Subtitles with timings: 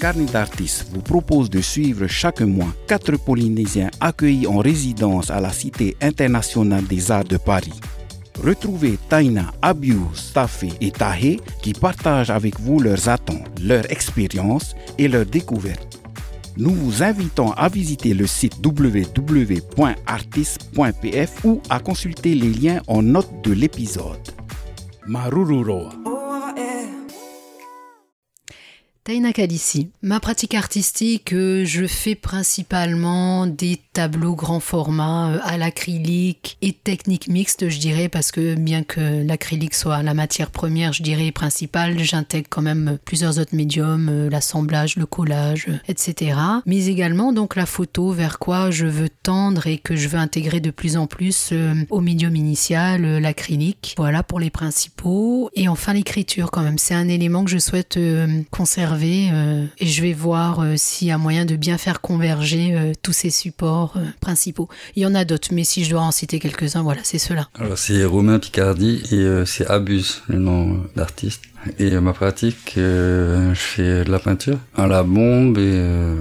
[0.00, 5.50] Carnet d'artistes vous propose de suivre chaque mois quatre Polynésiens accueillis en résidence à la
[5.50, 7.80] Cité internationale des arts de Paris.
[8.42, 15.08] Retrouvez Taina, Abiu, Staffé et Tahé qui partagent avec vous leurs attentes, leurs expériences et
[15.08, 16.00] leurs découvertes.
[16.56, 23.42] Nous vous invitons à visiter le site www.artist.pf ou à consulter les liens en note
[23.42, 24.16] de l'épisode.
[25.06, 25.97] Marururoa.
[29.08, 29.32] Taina.
[30.02, 36.72] Ma pratique artistique, euh, je fais principalement des tableaux grand format euh, à l'acrylique et
[36.72, 41.30] technique mixte, je dirais, parce que bien que l'acrylique soit la matière première, je dirais,
[41.30, 46.38] principale, j'intègre quand même plusieurs autres médiums, euh, l'assemblage, le collage, etc.
[46.66, 50.60] Mais également donc la photo, vers quoi je veux tendre et que je veux intégrer
[50.60, 51.52] de plus en plus
[51.90, 53.94] au médium initial, l'acrylique.
[53.96, 55.50] Voilà pour les principaux.
[55.54, 57.98] Et enfin l'écriture quand même, c'est un élément que je souhaite
[58.50, 62.74] conserver euh, et je vais voir euh, s'il y a moyen de bien faire converger
[62.74, 64.68] euh, tous ces supports principaux.
[64.96, 67.48] Il y en a d'autres, mais si je dois en citer quelques-uns, voilà, c'est ceux-là.
[67.58, 71.42] Alors c'est Romain Picardi et c'est Abuse, le nom d'artiste.
[71.78, 76.14] Et ma pratique, je fais de la peinture à la bombe et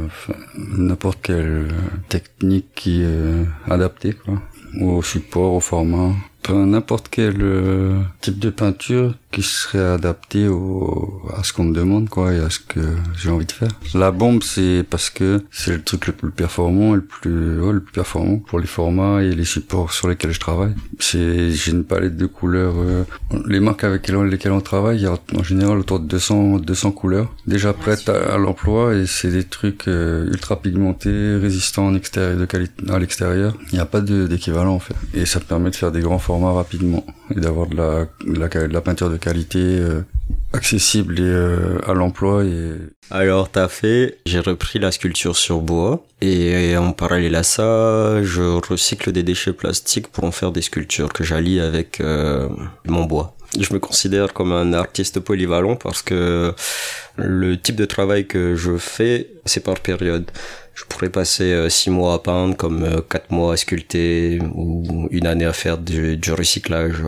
[0.58, 1.68] n'importe quelle
[2.10, 4.42] technique qui est adaptée, quoi,
[4.82, 6.14] au support, au format
[6.54, 12.10] n'importe quel euh, type de peinture qui serait adapté au, à ce qu'on me demande
[12.10, 12.80] quoi et à ce que
[13.18, 13.70] j'ai envie de faire.
[13.94, 17.74] La bombe c'est parce que c'est le truc le plus performant et le plus ouais,
[17.74, 20.74] le plus performant pour les formats et les supports sur lesquels je travaille.
[21.00, 23.04] C'est j'ai une palette de couleurs euh,
[23.48, 26.92] les marques avec lesquelles on travaille, il y a en général autour de 200 200
[26.92, 32.38] couleurs déjà prêtes à, l'emploi et c'est des trucs euh, ultra pigmentés, résistants en extérieur
[32.38, 33.56] de qualité à l'extérieur.
[33.72, 36.54] Il n'y a pas d'équivalent en fait et ça permet de faire des grands formats
[36.54, 37.06] rapidement
[37.36, 40.02] et d'avoir de la, de la, peinture de qualité euh,
[40.54, 42.74] accessible et euh, à l'emploi et
[43.10, 48.42] alors t'as fait j'ai repris la sculpture sur bois et, en parallèle à ça je
[48.42, 52.50] recycle des déchets plastiques pour en faire des sculptures que j'allie avec euh,
[52.86, 53.36] mon bois.
[53.58, 56.54] Je me considère comme un artiste polyvalent parce que
[57.16, 60.30] le type de travail que je fais c'est par période.
[60.76, 65.46] Je pourrais passer six mois à peindre, comme quatre mois à sculpter ou une année
[65.46, 67.02] à faire du recyclage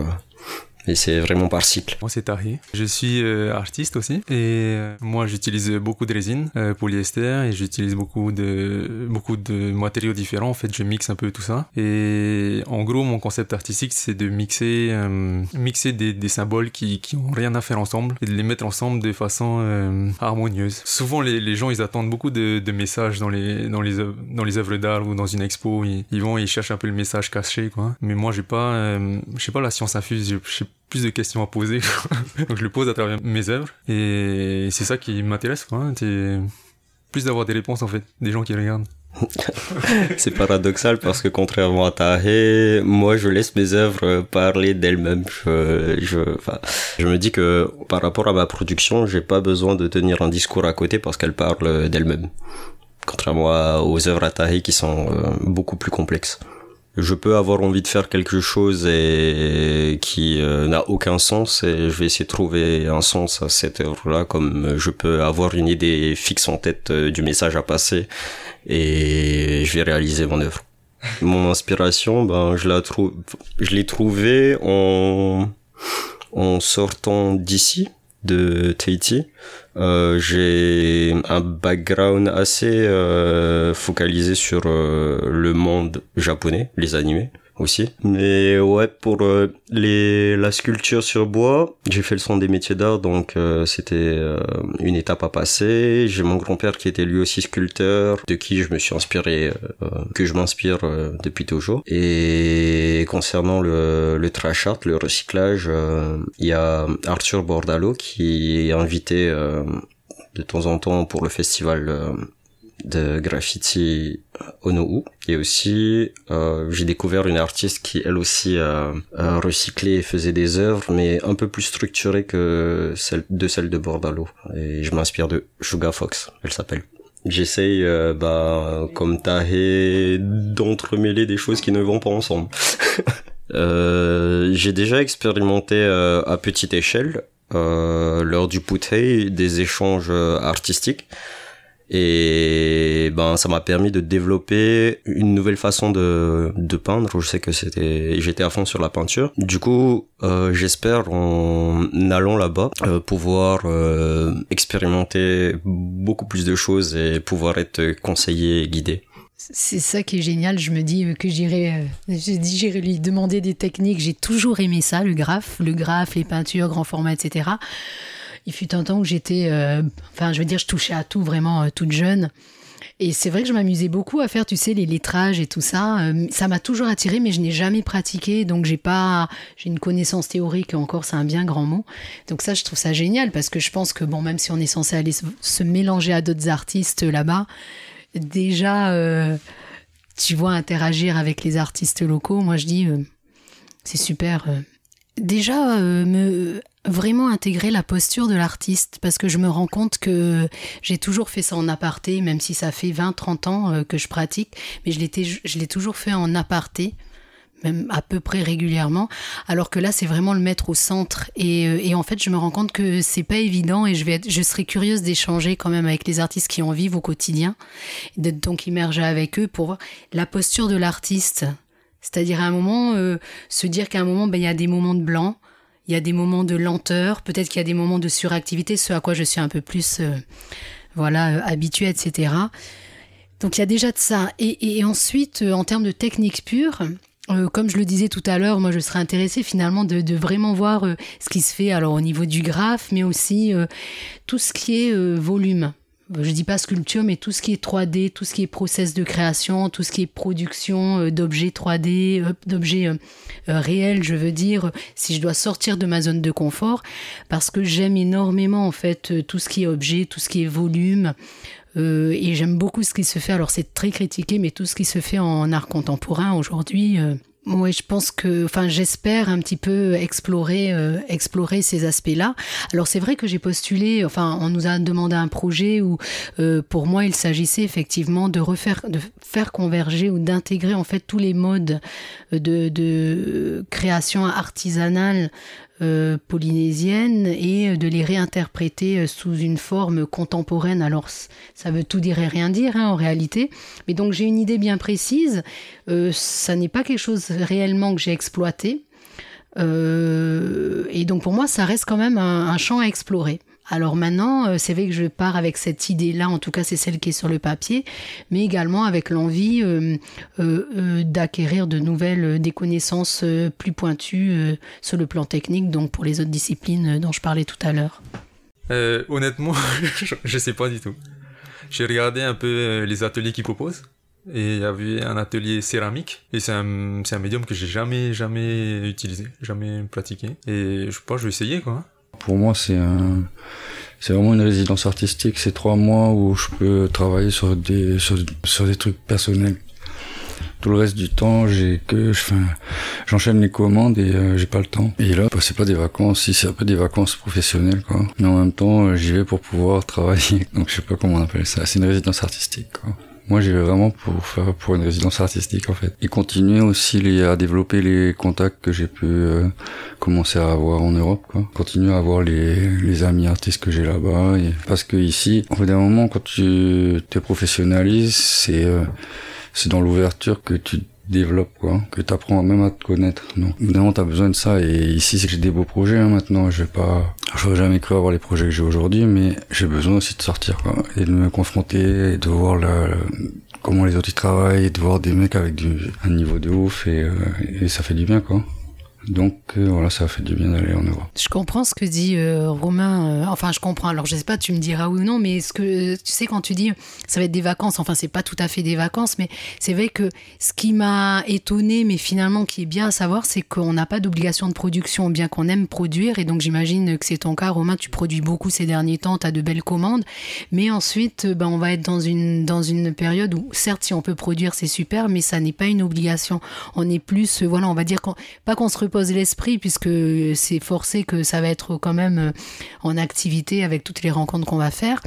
[0.90, 1.96] et c'est vraiment par cycle.
[2.00, 6.50] Moi c'est Tari, je suis euh, artiste aussi et euh, moi j'utilise beaucoup de résine
[6.56, 11.14] euh, polyester et j'utilise beaucoup de beaucoup de matériaux différents en fait je mixe un
[11.14, 16.12] peu tout ça et en gros mon concept artistique c'est de mixer euh, mixer des,
[16.12, 19.12] des, symboles qui qui ont rien à faire ensemble et de les mettre ensemble de
[19.12, 20.82] façon harmonieuse.
[20.84, 23.96] Souvent les, les, gens ils attendent beaucoup de, de, messages dans les dans les
[24.38, 26.88] dans les œuvres d'art ou dans une expo ils, ils, vont ils cherchent un peu
[26.88, 27.96] le message caché quoi.
[28.00, 28.98] Mais moi j'ai pas
[29.36, 31.80] je sais pas la science infuse, je plus de questions à poser.
[32.48, 33.68] Donc je le pose à travers mes œuvres.
[33.88, 35.66] Et c'est ça qui m'intéresse.
[35.96, 36.38] C'est
[37.12, 38.86] plus d'avoir des réponses en fait, des gens qui regardent.
[40.18, 45.24] c'est paradoxal parce que contrairement à Tahé, moi je laisse mes œuvres parler d'elles-mêmes.
[45.44, 46.20] Je, je,
[46.98, 50.28] je me dis que par rapport à ma production, j'ai pas besoin de tenir un
[50.28, 52.28] discours à côté parce qu'elles parlent d'elles-mêmes.
[53.04, 56.38] Contrairement aux œuvres à Tahé qui sont euh, beaucoup plus complexes
[57.00, 61.90] je peux avoir envie de faire quelque chose et qui euh, n'a aucun sens et
[61.90, 65.68] je vais essayer de trouver un sens à cette œuvre-là comme je peux avoir une
[65.68, 68.08] idée fixe en tête euh, du message à passer
[68.66, 70.62] et je vais réaliser mon œuvre.
[71.22, 73.14] Mon inspiration, ben je la trouve,
[73.58, 75.48] je l'ai trouvée en
[76.32, 77.88] en sortant d'ici
[78.24, 79.26] de Tahiti.
[79.76, 87.30] Euh, j'ai un background assez euh, focalisé sur euh, le monde japonais, les animés
[87.60, 87.90] aussi.
[88.02, 92.74] Mais ouais, pour euh, les la sculpture sur bois, j'ai fait le son des métiers
[92.74, 94.40] d'art, donc euh, c'était euh,
[94.80, 96.06] une étape à passer.
[96.08, 99.52] J'ai mon grand-père qui était lui aussi sculpteur, de qui je me suis inspiré,
[100.14, 100.78] que je m'inspire
[101.22, 101.82] depuis toujours.
[101.86, 105.70] Et concernant le, le trash art, le recyclage,
[106.38, 109.30] il y a Arthur Bordalo qui est invité
[110.34, 112.14] de temps en temps pour le festival
[112.84, 114.20] de graffiti
[114.62, 120.32] Onou et aussi euh, j'ai découvert une artiste qui elle aussi euh, recyclait et faisait
[120.32, 124.28] des œuvres mais un peu plus structurées que celle de celle de Bordalo.
[124.56, 126.82] Et je m'inspire de Sugar Fox elle s'appelle.
[127.26, 132.48] J'essaye euh, bah comme Tahé d'entremêler des choses qui ne vont pas ensemble.
[133.52, 137.22] Euh, j'ai déjà expérimenté euh, à petite échelle
[137.52, 141.08] lors du Putei des échanges artistiques
[141.92, 147.20] Et ben, ça m'a permis de développer une nouvelle façon de, de peindre.
[147.20, 149.32] Je sais que c'était, j'étais à fond sur la peinture.
[149.36, 156.94] Du coup, euh, j'espère en allant là-bas euh, pouvoir euh, expérimenter beaucoup plus de choses
[156.94, 159.02] et pouvoir être conseillé et guidé.
[159.36, 160.60] C'est ça qui est génial.
[160.60, 163.98] Je me dis que j'irai, j'irai lui demander des techniques.
[163.98, 167.50] J'ai toujours aimé ça, le graphe, le graphe, les peintures, grand format, etc.
[168.46, 169.82] Il fut un temps où j'étais, euh,
[170.12, 172.30] enfin, je veux dire, je touchais à tout vraiment euh, toute jeune.
[172.98, 175.60] Et c'est vrai que je m'amusais beaucoup à faire, tu sais, les lettrages et tout
[175.60, 176.00] ça.
[176.00, 179.78] Euh, ça m'a toujours attiré, mais je n'ai jamais pratiqué, donc j'ai pas, j'ai une
[179.78, 181.84] connaissance théorique encore, c'est un bien grand mot.
[182.28, 184.58] Donc ça, je trouve ça génial parce que je pense que bon, même si on
[184.58, 187.46] est censé aller se, mélanger à d'autres artistes là-bas,
[188.14, 188.94] déjà,
[190.16, 192.88] tu vois, interagir avec les artistes locaux, moi je dis,
[193.84, 194.46] c'est super.
[195.20, 200.48] Déjà, me vraiment intégrer la posture de l'artiste parce que je me rends compte que
[200.82, 204.08] j'ai toujours fait ça en aparté, même si ça fait 20-30 ans euh, que je
[204.08, 206.94] pratique, mais je l'ai toujours fait en aparté
[207.62, 209.10] même à peu près régulièrement,
[209.46, 211.30] alors que là c'est vraiment le mettre au centre.
[211.36, 214.02] Et, euh, et, en fait je me rends compte que c'est pas évident et je
[214.06, 217.02] vais être, je serais curieuse d'échanger quand même avec les artistes qui en vivent au
[217.02, 217.56] quotidien,
[218.16, 219.78] d'être donc immergée avec eux pour voir
[220.14, 221.44] la posture de l'artiste,
[222.00, 223.18] c'est-à-dire à un moment euh,
[223.48, 225.36] se dire qu'à un moment ben, il y a des moments de blanc,
[225.86, 228.76] il y a des moments de lenteur, peut-être qu'il y a des moments de suractivité,
[228.76, 230.16] ce à quoi je suis un peu plus euh,
[230.94, 232.32] voilà euh, habituée, etc.
[233.40, 234.30] Donc il y a déjà de ça.
[234.38, 236.82] Et, ensuite, en termes de technique pure,
[237.52, 240.84] comme je le disais tout à l'heure, moi je serais intéressée finalement de, vraiment voir
[241.20, 243.54] ce qui se fait alors au niveau du graphe, mais aussi
[244.26, 245.72] tout ce qui est volume
[246.18, 248.94] je dis pas sculpture, mais tout ce qui est 3D, tout ce qui est process
[248.94, 252.96] de création, tout ce qui est production euh, d'objets 3D, euh, d'objets euh,
[253.46, 256.82] réels, je veux dire, si je dois sortir de ma zone de confort,
[257.28, 260.48] parce que j'aime énormément en fait tout ce qui est objet, tout ce qui est
[260.48, 261.14] volume,
[261.76, 263.32] et j'aime beaucoup ce qui se fait.
[263.32, 266.98] Alors c'est très critiqué, mais tout ce qui se fait en art contemporain aujourd'hui.
[267.52, 272.36] Oui, je pense que, enfin, j'espère un petit peu explorer, euh, explorer ces aspects-là.
[272.72, 275.98] Alors c'est vrai que j'ai postulé, enfin, on nous a demandé un projet où,
[276.38, 281.00] euh, pour moi, il s'agissait effectivement de refaire, de faire converger ou d'intégrer en fait
[281.00, 281.80] tous les modes
[282.30, 285.30] de, création artisanale
[286.28, 290.82] polynésiennes et de les réinterpréter euh, sous une forme contemporaine.
[290.82, 291.08] Alors
[291.54, 293.50] ça veut tout dire et rien dire hein, en réalité,
[293.88, 295.42] mais donc j'ai une idée bien précise.
[295.88, 298.84] Euh, ça n'est pas quelque chose réellement que j'ai exploité.
[299.56, 303.40] et donc pour moi, ça reste quand même un champ à explorer.
[303.70, 306.76] Alors maintenant, euh, c'est vrai que je pars avec cette idée-là, en tout cas c'est
[306.76, 307.84] celle qui est sur le papier,
[308.32, 309.96] mais également avec l'envie euh,
[310.40, 313.24] euh, d'acquérir de nouvelles, des connaissances
[313.58, 317.58] plus pointues sur le plan technique, donc pour les autres disciplines dont je parlais tout
[317.62, 318.02] à l'heure.
[319.08, 319.54] honnêtement,
[320.24, 320.94] je sais pas du tout.
[321.70, 323.82] J'ai regardé un peu les ateliers qu'ils proposent.
[324.34, 326.26] Et il y avait un atelier céramique.
[326.32, 330.36] Et c'est un, médium que j'ai jamais, jamais utilisé, jamais pratiqué.
[330.46, 331.86] Et je pense que je vais essayer, quoi.
[332.20, 333.24] Pour moi, c'est un,
[334.00, 335.38] c'est vraiment une résidence artistique.
[335.38, 338.16] C'est trois mois où je peux travailler sur des, sur,
[338.66, 339.56] des trucs personnels.
[340.62, 342.12] Tout le reste du temps, j'ai que,
[343.06, 344.92] j'enchaîne les commandes et euh, j'ai pas le temps.
[344.98, 348.06] Et là, bah, c'est pas des vacances, si c'est un peu des vacances professionnelles, quoi.
[348.18, 350.46] Mais en même temps, j'y vais pour pouvoir travailler.
[350.54, 351.64] Donc, je sais pas comment on appelle ça.
[351.64, 352.94] C'est une résidence artistique, quoi.
[353.30, 355.94] Moi, j'y vais vraiment pour faire pour une résidence artistique en fait.
[356.02, 359.48] Et continuer aussi les, à développer les contacts que j'ai pu euh,
[360.00, 361.22] commencer à avoir en Europe.
[361.28, 361.48] Quoi.
[361.54, 364.36] Continuer à avoir les, les amis artistes que j'ai là-bas.
[364.36, 364.52] Et...
[364.66, 368.82] Parce que ici, au bout d'un moment, quand tu te professionnalises, c'est euh,
[369.52, 373.54] c'est dans l'ouverture que tu développes quoi que tu apprends même à te connaître donc
[373.60, 376.08] évidemment tu as besoin de ça et ici c'est que j'ai des beaux projets hein,
[376.08, 379.66] maintenant je vais pas j'aurais jamais cru avoir les projets que j'ai aujourd'hui mais j'ai
[379.66, 382.88] besoin aussi de sortir quoi et de me confronter et de voir la,
[383.62, 386.50] comment les autres y travaillent et de voir des mecs avec du, un niveau de
[386.50, 387.12] ouf et, euh,
[387.60, 388.44] et ça fait du bien quoi
[389.10, 391.02] donc euh, voilà, ça a fait du bien d'aller en Europe.
[391.18, 393.22] Je comprends ce que dit euh, Romain.
[393.22, 393.88] Euh, enfin, je comprends.
[393.88, 396.26] Alors, je sais pas, tu me diras oui ou non, mais ce que tu sais
[396.26, 396.72] quand tu dis
[397.08, 397.80] ça va être des vacances.
[397.80, 401.24] Enfin, c'est pas tout à fait des vacances, mais c'est vrai que ce qui m'a
[401.26, 405.10] étonné, mais finalement qui est bien à savoir, c'est qu'on n'a pas d'obligation de production,
[405.10, 406.20] bien qu'on aime produire.
[406.20, 407.76] Et donc, j'imagine que c'est ton cas, Romain.
[407.76, 410.04] Tu produis beaucoup ces derniers temps, tu as de belles commandes,
[410.52, 414.02] mais ensuite, ben, on va être dans une dans une période où, certes, si on
[414.02, 416.40] peut produire, c'est super, mais ça n'est pas une obligation.
[416.76, 418.00] On est plus, voilà, on va dire
[418.44, 419.88] pas qu'on se l'esprit puisque
[420.34, 422.32] c'est forcé que ça va être quand même euh,
[422.82, 425.00] en activité avec toutes les rencontres qu'on va faire.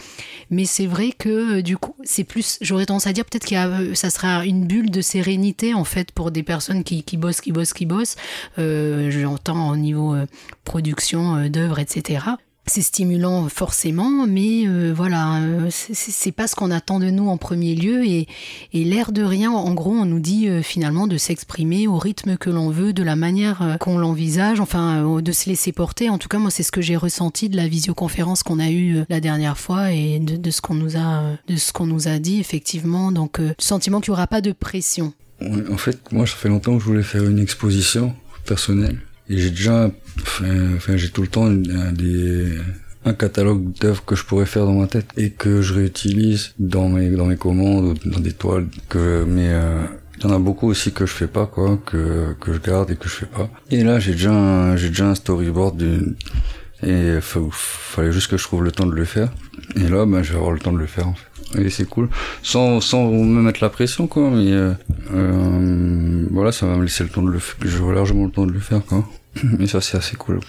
[0.49, 3.55] Mais c'est vrai que euh, du coup, c'est plus, j'aurais tendance à dire peut-être qu'il
[3.55, 7.03] y a, euh, ça sera une bulle de sérénité en fait pour des personnes qui,
[7.03, 8.15] qui bossent, qui bossent, qui bossent.
[8.57, 10.15] J'entends au niveau
[10.63, 12.19] production d'œuvres, etc.
[12.65, 17.37] c'est stimulant forcément, mais euh, voilà, euh, c'est pas ce qu'on attend de nous en
[17.37, 18.05] premier lieu.
[18.05, 18.27] Et,
[18.73, 22.49] l'air de rien, en gros, on nous dit euh, finalement de s'exprimer au rythme que
[22.49, 26.09] l'on veut, de la manière qu'on l'envisage, enfin, de se laisser porter.
[26.09, 29.03] En tout cas, moi, c'est ce que j'ai ressenti de la visioconférence qu'on a eue
[29.09, 32.39] la dernière fois et de, ce qu'on nous a, de ce qu'on nous a dit
[32.39, 33.11] effectivement.
[33.11, 35.13] Donc, le sentiment qu'il n'y aura pas de pression.
[35.41, 38.15] en fait, moi, ça fait longtemps que je voulais faire une exposition
[38.45, 38.99] personnelle
[39.29, 42.57] et j'ai déjà, enfin, j'ai tout le temps des,
[43.05, 46.89] un catalogue d'œuvres que je pourrais faire dans ma tête et que je réutilise dans
[46.89, 49.83] mes dans mes commandes dans des toiles que mais euh,
[50.17, 52.91] il y en a beaucoup aussi que je fais pas quoi que que je garde
[52.91, 53.49] et que je fais pas.
[53.71, 56.15] Et là j'ai déjà j'ai déjà un storyboard d'une
[56.85, 59.31] et fallait juste que je trouve le temps de le faire.
[59.75, 61.61] Et là ben je vais avoir le temps de le faire en fait.
[61.61, 62.09] Et c'est cool.
[62.41, 64.73] Sans sans me mettre la pression quoi mais euh,
[65.13, 65.92] euh,
[66.33, 68.51] voilà ça va me laisser le temps de le faire j'aurai largement le temps de
[68.51, 69.07] le faire quoi.
[69.43, 70.39] Mais ça c'est assez cool.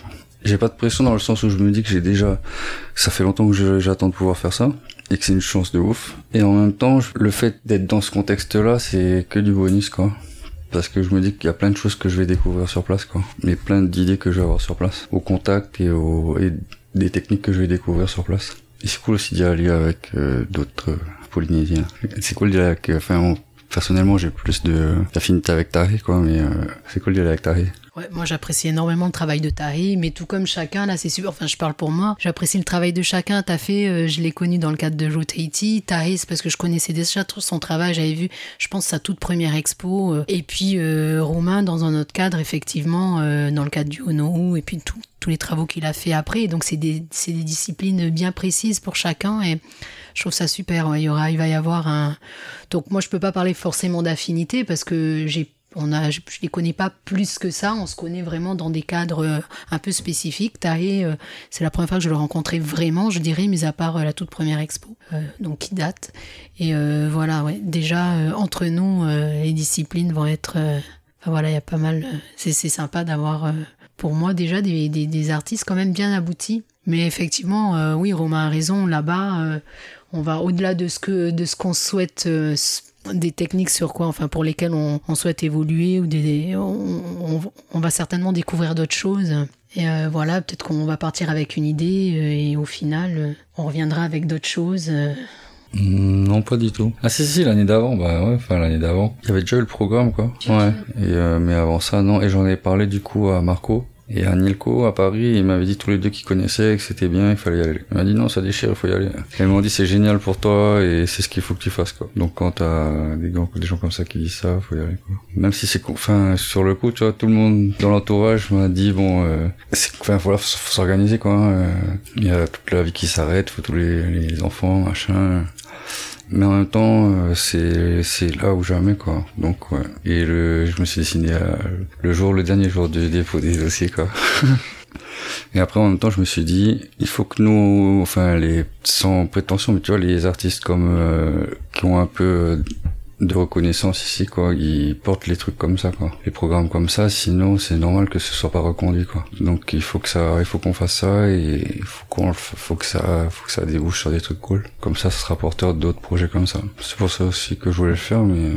[0.44, 2.40] J'ai pas de pression dans le sens où je me dis que j'ai déjà
[2.94, 4.72] ça fait longtemps que j'attends de pouvoir faire ça
[5.10, 6.16] et que c'est une chance de ouf.
[6.32, 9.90] Et en même temps le fait d'être dans ce contexte là c'est que du bonus
[9.90, 10.12] quoi.
[10.70, 12.68] Parce que je me dis qu'il y a plein de choses que je vais découvrir
[12.68, 13.22] sur place quoi.
[13.44, 15.06] Mais plein d'idées que je vais avoir sur place.
[15.12, 16.52] Au contact et au et
[16.94, 18.56] des techniques que je vais découvrir sur place.
[18.82, 20.98] Et c'est cool aussi d'y aller avec euh, d'autres euh,
[21.30, 21.86] Polynésiens.
[22.20, 23.34] C'est cool d'y aller avec, euh, enfin,
[23.74, 26.40] personnellement, j'ai plus de d'affinité avec Tari, quoi, mais
[26.88, 27.66] c'est cool d'y aller avec Tari.
[27.96, 31.28] Ouais, moi j'apprécie énormément le travail de Tari, mais tout comme chacun, là c'est sûr,
[31.28, 33.42] enfin je parle pour moi, j'apprécie le travail de chacun.
[33.42, 35.82] T'as fait, je l'ai connu dans le cadre de Joe Tahiti.
[35.82, 39.20] Tari, c'est parce que je connaissais déjà son travail, j'avais vu, je pense, sa toute
[39.20, 40.16] première expo.
[40.26, 40.78] et puis
[41.20, 43.18] Romain, dans un autre cadre, effectivement,
[43.50, 46.48] dans le cadre du Onohu, et puis tout, tous les travaux qu'il a fait après.
[46.48, 49.58] Donc c'est des, des, disciplines bien précises pour chacun et
[50.12, 50.94] je trouve ça super.
[50.96, 52.18] Il, y aura, il va y avoir un.
[52.70, 56.90] Donc moi je peux pas parler forcément d'affinité parce que j'ai je, les connais pas
[57.04, 57.74] plus que ça.
[57.74, 59.38] On se connaît vraiment dans des cadres euh,
[59.70, 60.60] un peu spécifiques.
[60.60, 61.14] Tahé, euh,
[61.50, 64.04] c'est la première fois que je le rencontrais vraiment, je dirais, mis à part euh,
[64.04, 64.96] la toute première expo,
[65.40, 66.12] donc qui date.
[66.58, 66.72] Et
[67.08, 70.56] voilà, déjà entre nous, les disciplines vont être.
[71.26, 72.06] voilà, il y a pas mal.
[72.36, 73.52] c'est sympa d'avoir
[73.96, 76.62] pour moi déjà des, des, artistes quand même bien aboutis.
[76.86, 78.86] Mais effectivement, euh, oui, Romain a raison.
[78.86, 79.58] Là-bas, euh,
[80.12, 82.54] on va au-delà de ce que de ce qu'on souhaite, euh,
[83.12, 87.40] des techniques sur quoi, enfin pour lesquelles on, souhaite évoluer ou des, on,
[87.72, 89.34] on, va certainement découvrir d'autres choses.
[89.76, 94.26] Et voilà, peut-être qu'on va partir avec une idée et au final, on reviendra avec
[94.26, 94.90] d'autres choses.
[95.80, 96.92] Non, pas du tout.
[97.02, 99.16] Ah si si, l'année d'avant, bah ouais, enfin l'année d'avant.
[99.22, 100.32] Il y avait déjà eu le programme quoi.
[100.48, 100.72] Ouais.
[100.98, 102.20] Et euh, mais avant ça, non.
[102.22, 105.34] Et j'en ai parlé du coup à Marco et à Nilko à Paris.
[105.36, 107.80] Il m'avait dit tous les deux qu'ils connaissaient que c'était bien, il fallait y aller.
[107.90, 109.06] Il m'a dit non, ça déchire, il faut y aller.
[109.06, 111.70] Et ils m'ont dit c'est génial pour toi et c'est ce qu'il faut que tu
[111.70, 112.10] fasses quoi.
[112.16, 115.16] Donc quand t'as des des gens comme ça qui disent ça, faut y aller quoi.
[115.36, 118.68] Même si c'est, enfin sur le coup, tu vois, tout le monde dans l'entourage m'a
[118.68, 119.48] dit bon, euh,
[120.00, 121.32] enfin faut, s'organiser quoi.
[121.32, 121.66] Hein.
[122.16, 125.44] Il y a toute la vie qui s'arrête, faut tous les enfants, machin
[126.30, 129.24] mais en même temps euh, c'est c'est là ou jamais quoi.
[129.38, 129.82] Donc ouais.
[130.04, 131.32] Et le je me suis dessiné
[132.02, 134.08] le jour le dernier jour du dépôt des dossiers quoi.
[135.54, 138.64] Et après en même temps je me suis dit il faut que nous enfin les
[138.82, 142.62] sans prétention mais tu vois les artistes comme euh, qui ont un peu
[143.20, 144.54] de reconnaissance ici quoi.
[144.54, 146.12] Ils portent les trucs comme ça quoi.
[146.24, 149.24] Les programmes comme ça sinon c'est normal que ce soit pas reconduit quoi.
[149.40, 152.74] Donc il faut que ça il faut qu'on fasse ça et il faut qu'on faut
[152.74, 154.64] que ça faut que ça débouche sur des trucs cool.
[154.80, 156.60] Comme ça ça sera porteur d'autres projets comme ça.
[156.80, 158.50] C'est pour ça aussi que je voulais le faire mais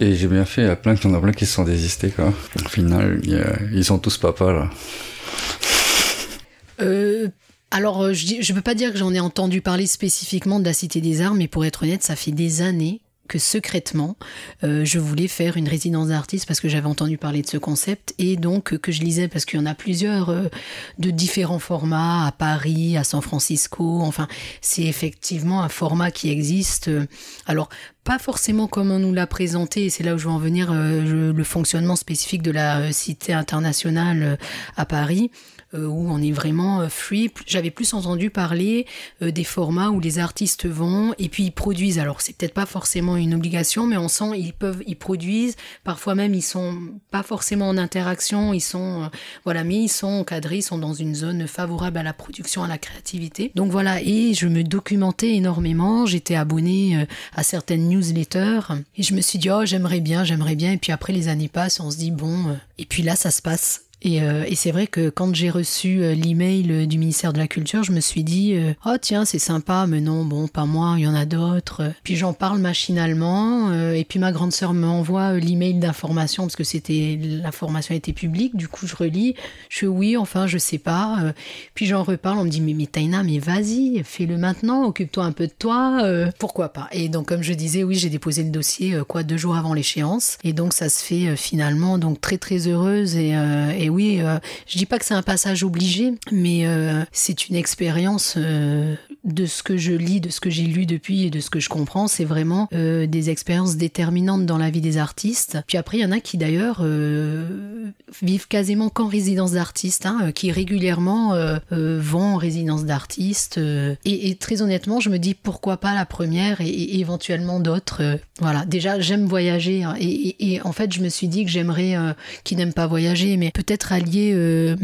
[0.00, 0.62] et j'ai bien fait.
[0.62, 2.32] Il y a plein qui en a plein qui se sont désistés quoi.
[2.64, 4.70] Au final ils sont tous papas là.
[6.80, 7.28] Euh,
[7.70, 11.00] alors, je ne peux pas dire que j'en ai entendu parler spécifiquement de la Cité
[11.00, 14.16] des Arts, mais pour être honnête, ça fait des années que secrètement,
[14.64, 18.14] euh, je voulais faire une résidence d'artiste parce que j'avais entendu parler de ce concept
[18.18, 20.48] et donc que je lisais parce qu'il y en a plusieurs euh,
[20.98, 24.00] de différents formats à Paris, à San Francisco.
[24.02, 24.28] Enfin,
[24.60, 26.90] c'est effectivement un format qui existe.
[27.46, 27.68] Alors,
[28.04, 30.70] pas forcément comme on nous l'a présenté, et c'est là où je veux en venir,
[30.72, 34.38] euh, le fonctionnement spécifique de la Cité internationale
[34.76, 35.30] à Paris.
[35.74, 37.30] Euh, où on est vraiment euh, free.
[37.46, 38.84] J'avais plus entendu parler
[39.22, 41.98] euh, des formats où les artistes vont et puis ils produisent.
[41.98, 45.56] Alors c'est peut-être pas forcément une obligation, mais on sent ils peuvent, ils produisent.
[45.82, 46.78] Parfois même ils sont
[47.10, 49.10] pas forcément en interaction, ils sont
[49.44, 52.68] voilà, mais ils sont encadrés, ils sont dans une zone favorable à la production, à
[52.68, 53.50] la créativité.
[53.54, 56.04] Donc voilà, et je me documentais énormément.
[56.04, 60.72] J'étais abonné à certaines newsletters et je me suis dit oh j'aimerais bien, j'aimerais bien.
[60.72, 62.58] Et puis après les années passent, on se dit bon.
[62.76, 66.02] Et puis là ça se passe Et, euh, et c'est vrai que quand j'ai reçu
[66.02, 69.38] euh, l'email du ministère de la Culture, je me suis dit euh, oh tiens c'est
[69.38, 71.92] sympa, mais non bon pas moi, il y en a d'autres.
[72.02, 76.42] Puis j'en parle machinalement, euh, et puis ma grande sœur me envoie euh, l'email d'information
[76.42, 78.56] parce que c'était l'information était publique.
[78.56, 79.36] Du coup je relis,
[79.68, 81.18] je fais oui enfin je sais pas.
[81.22, 81.32] Euh,
[81.74, 85.32] puis j'en reparle, on me dit mais, mais Taina mais vas-y fais-le maintenant, occupe-toi un
[85.32, 86.88] peu de toi, euh, pourquoi pas?
[86.90, 89.74] Et donc comme je disais oui j'ai déposé le dossier euh, quoi deux jours avant
[89.74, 93.91] l'échéance, et donc ça se fait euh, finalement donc très très heureuse et, euh, et
[93.92, 98.34] oui euh, je dis pas que c'est un passage obligé, mais euh, c'est une expérience
[98.36, 98.94] euh,
[99.24, 101.60] de ce que je lis, de ce que j'ai lu depuis et de ce que
[101.60, 105.58] je comprends, c'est vraiment des expériences déterminantes dans la vie des artistes.
[105.66, 106.84] Puis après, il y en a qui d'ailleurs
[108.22, 111.36] vivent quasiment qu'en résidence d'artiste, hein, qui régulièrement
[111.70, 113.60] vont en résidence d'artiste.
[114.04, 118.18] et, très honnêtement, je me dis pourquoi pas la première et éventuellement d'autres.
[118.42, 122.12] Voilà, déjà j'aime voyager hein, et, en fait je me suis dit que j'aimerais, euh,
[122.44, 124.76] qui n'aime pas voyager, mais peut-être allier euh,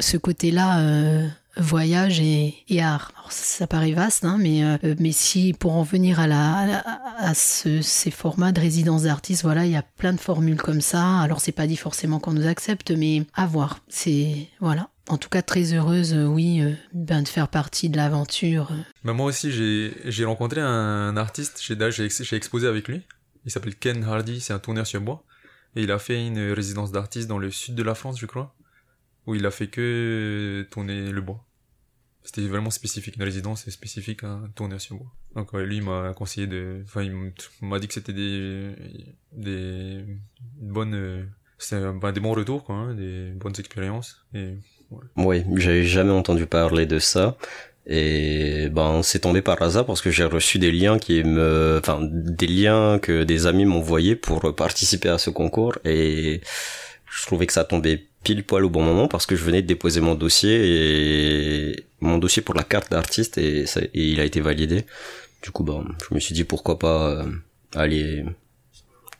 [0.00, 0.80] ce côté-là.
[0.80, 1.28] euh,
[1.58, 3.12] voyage et, art.
[3.16, 8.52] Alors, ça, paraît vaste, hein, mais, euh, mais si pour en venir à, ces formats
[8.52, 11.20] de résidence d'artistes, voilà, il y a plein de formules comme ça.
[11.20, 13.80] Alors c'est pas dit forcément qu'on nous accepte, mais à voir.
[13.88, 14.88] C'est voilà.
[15.08, 18.70] En tout cas très heureuse, euh, oui, euh, ben, de faire partie de l'aventure.
[19.04, 23.02] Bah, moi aussi, j'ai rencontré un artiste, j'ai j'ai ex- j'ai exposé avec lui.
[23.46, 25.24] Il s'appelle Ken Hardy, c'est un tourneur sur bois.
[25.76, 28.54] Et il a fait une résidence d'artiste dans le sud de la France, je crois,
[29.26, 31.44] où il a fait que tourner le bois.
[32.22, 35.12] C'était vraiment spécifique, une résidence spécifique à tourner sur bois.
[35.34, 36.82] Donc ouais, lui, il m'a conseillé de...
[36.84, 38.74] Enfin, il m'a dit que c'était des...
[39.32, 40.04] des
[40.60, 41.30] bonnes...
[41.72, 44.26] ben, des bons retours, quoi, hein, des bonnes expériences.
[45.16, 47.36] Oui, j'avais jamais entendu parler de ça.
[47.90, 52.00] Et ben c'est tombé par hasard parce que j'ai reçu des liens qui me, enfin
[52.02, 56.42] des liens que des amis m'envoyaient pour participer à ce concours et
[57.10, 59.66] je trouvais que ça tombait pile poil au bon moment parce que je venais de
[59.66, 64.42] déposer mon dossier et mon dossier pour la carte d'artiste et, et il a été
[64.42, 64.84] validé.
[65.42, 67.24] Du coup ben je me suis dit pourquoi pas euh,
[67.74, 68.22] aller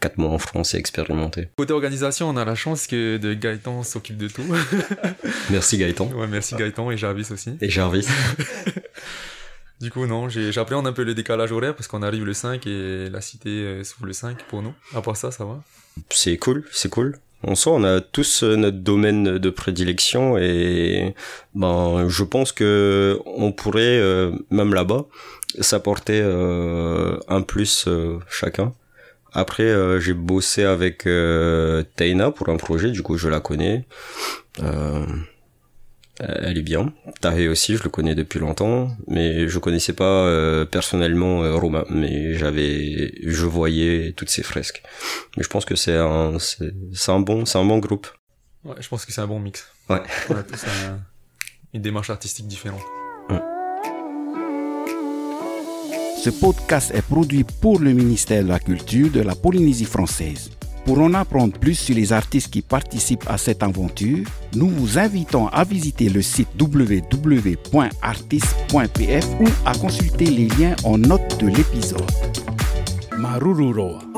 [0.00, 1.48] quatre mois en France et expérimenter.
[1.56, 4.44] Côté organisation, on a la chance que de Gaëtan s'occupe de tout.
[5.50, 7.52] Merci Gaëtan ouais, merci Gaëtan et Jarvis aussi.
[7.60, 8.06] et Jarvis.
[9.80, 12.66] Du coup, non, j'ai- j'appréhende un peu le décalage horaire parce qu'on arrive le 5
[12.66, 14.74] et la cité euh, s'ouvre le 5 pour nous.
[14.92, 15.62] À part ça, ça va?
[16.10, 17.16] C'est cool, c'est cool.
[17.44, 21.14] En soi, on a tous euh, notre domaine de prédilection et
[21.54, 25.06] ben je pense que on pourrait euh, même là-bas
[25.60, 28.74] s'apporter euh, un plus euh, chacun.
[29.38, 33.86] Après, euh, j'ai bossé avec euh, Taina pour un projet, du coup je la connais.
[34.62, 35.06] Euh,
[36.18, 36.92] elle est bien.
[37.20, 42.34] Tahé aussi, je le connais depuis longtemps, mais je connaissais pas euh, personnellement Romain, mais
[42.34, 44.82] j'avais, je voyais toutes ses fresques.
[45.36, 48.08] Mais je pense que c'est un, c'est c'est un bon, c'est un bon groupe.
[48.64, 49.70] Ouais, je pense que c'est un bon mix.
[49.88, 50.02] Ouais.
[50.30, 50.98] On a tous un-
[51.74, 52.82] une démarche artistique différente.
[56.18, 60.50] Ce podcast est produit pour le ministère de la Culture de la Polynésie française.
[60.84, 64.26] Pour en apprendre plus sur les artistes qui participent à cette aventure,
[64.56, 67.66] nous vous invitons à visiter le site www.artist.pf
[69.40, 72.02] ou à consulter les liens en note de l'épisode.
[73.16, 74.17] Marururoa.